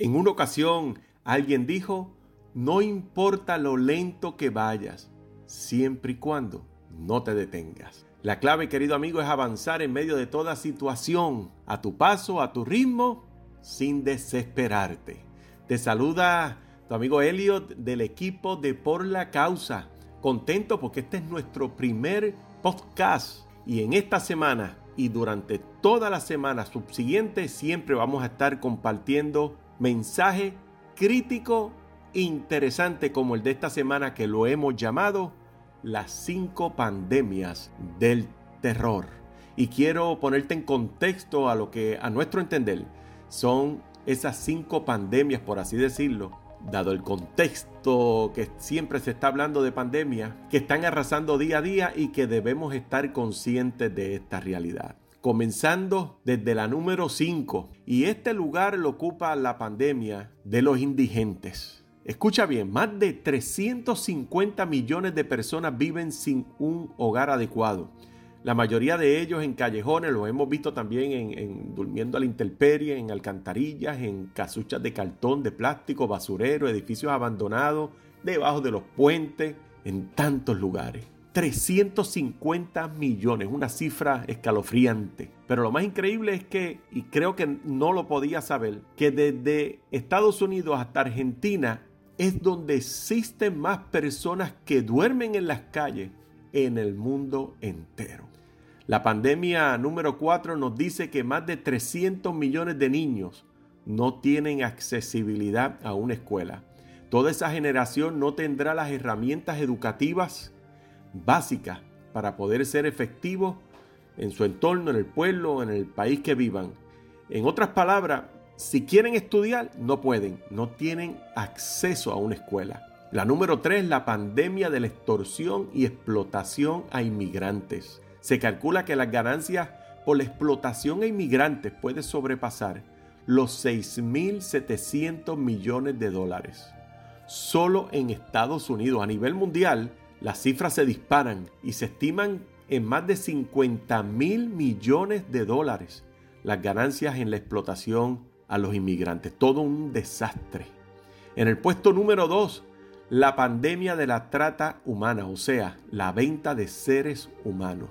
[0.00, 2.14] En una ocasión alguien dijo,
[2.54, 5.10] no importa lo lento que vayas,
[5.46, 6.64] siempre y cuando
[6.96, 8.06] no te detengas.
[8.22, 12.52] La clave, querido amigo, es avanzar en medio de toda situación, a tu paso, a
[12.52, 13.24] tu ritmo,
[13.60, 15.24] sin desesperarte.
[15.66, 16.58] Te saluda
[16.88, 19.88] tu amigo Elliot del equipo de Por la Causa.
[20.20, 26.20] Contento porque este es nuestro primer podcast y en esta semana y durante toda la
[26.20, 30.54] semana subsiguiente siempre vamos a estar compartiendo mensaje
[30.96, 31.72] crítico
[32.12, 35.32] interesante como el de esta semana que lo hemos llamado
[35.82, 38.28] las cinco pandemias del
[38.60, 39.06] terror.
[39.56, 42.84] Y quiero ponerte en contexto a lo que a nuestro entender
[43.28, 46.32] son esas cinco pandemias, por así decirlo,
[46.70, 51.62] dado el contexto que siempre se está hablando de pandemia, que están arrasando día a
[51.62, 54.96] día y que debemos estar conscientes de esta realidad.
[55.20, 61.84] Comenzando desde la número 5, y este lugar lo ocupa la pandemia de los indigentes.
[62.04, 67.90] Escucha bien, más de 350 millones de personas viven sin un hogar adecuado.
[68.44, 72.96] La mayoría de ellos en callejones, lo hemos visto también en, durmiendo a la intemperie,
[72.96, 77.90] en alcantarillas, en casuchas de cartón, de plástico, basurero, edificios abandonados,
[78.22, 81.04] debajo de los puentes, en tantos lugares.
[81.32, 85.30] 350 millones, una cifra escalofriante.
[85.46, 89.80] Pero lo más increíble es que, y creo que no lo podía saber, que desde
[89.90, 91.82] Estados Unidos hasta Argentina
[92.18, 96.10] es donde existen más personas que duermen en las calles
[96.52, 98.28] en el mundo entero.
[98.86, 103.44] La pandemia número 4 nos dice que más de 300 millones de niños
[103.84, 106.64] no tienen accesibilidad a una escuela.
[107.10, 110.52] Toda esa generación no tendrá las herramientas educativas
[111.12, 111.80] básicas
[112.12, 113.56] para poder ser efectivos
[114.16, 116.72] en su entorno, en el pueblo, en el país que vivan.
[117.30, 118.24] En otras palabras,
[118.56, 122.88] si quieren estudiar, no pueden, no tienen acceso a una escuela.
[123.12, 128.02] La número tres, la pandemia de la extorsión y explotación a inmigrantes.
[128.20, 129.68] Se calcula que las ganancias
[130.04, 132.82] por la explotación a inmigrantes puede sobrepasar
[133.26, 136.66] los 6.700 millones de dólares.
[137.26, 142.84] Solo en Estados Unidos, a nivel mundial, las cifras se disparan y se estiman en
[142.84, 146.04] más de 50 mil millones de dólares
[146.42, 149.32] las ganancias en la explotación a los inmigrantes.
[149.36, 150.66] Todo un desastre.
[151.36, 152.64] En el puesto número 2,
[153.10, 157.90] la pandemia de la trata humana, o sea, la venta de seres humanos,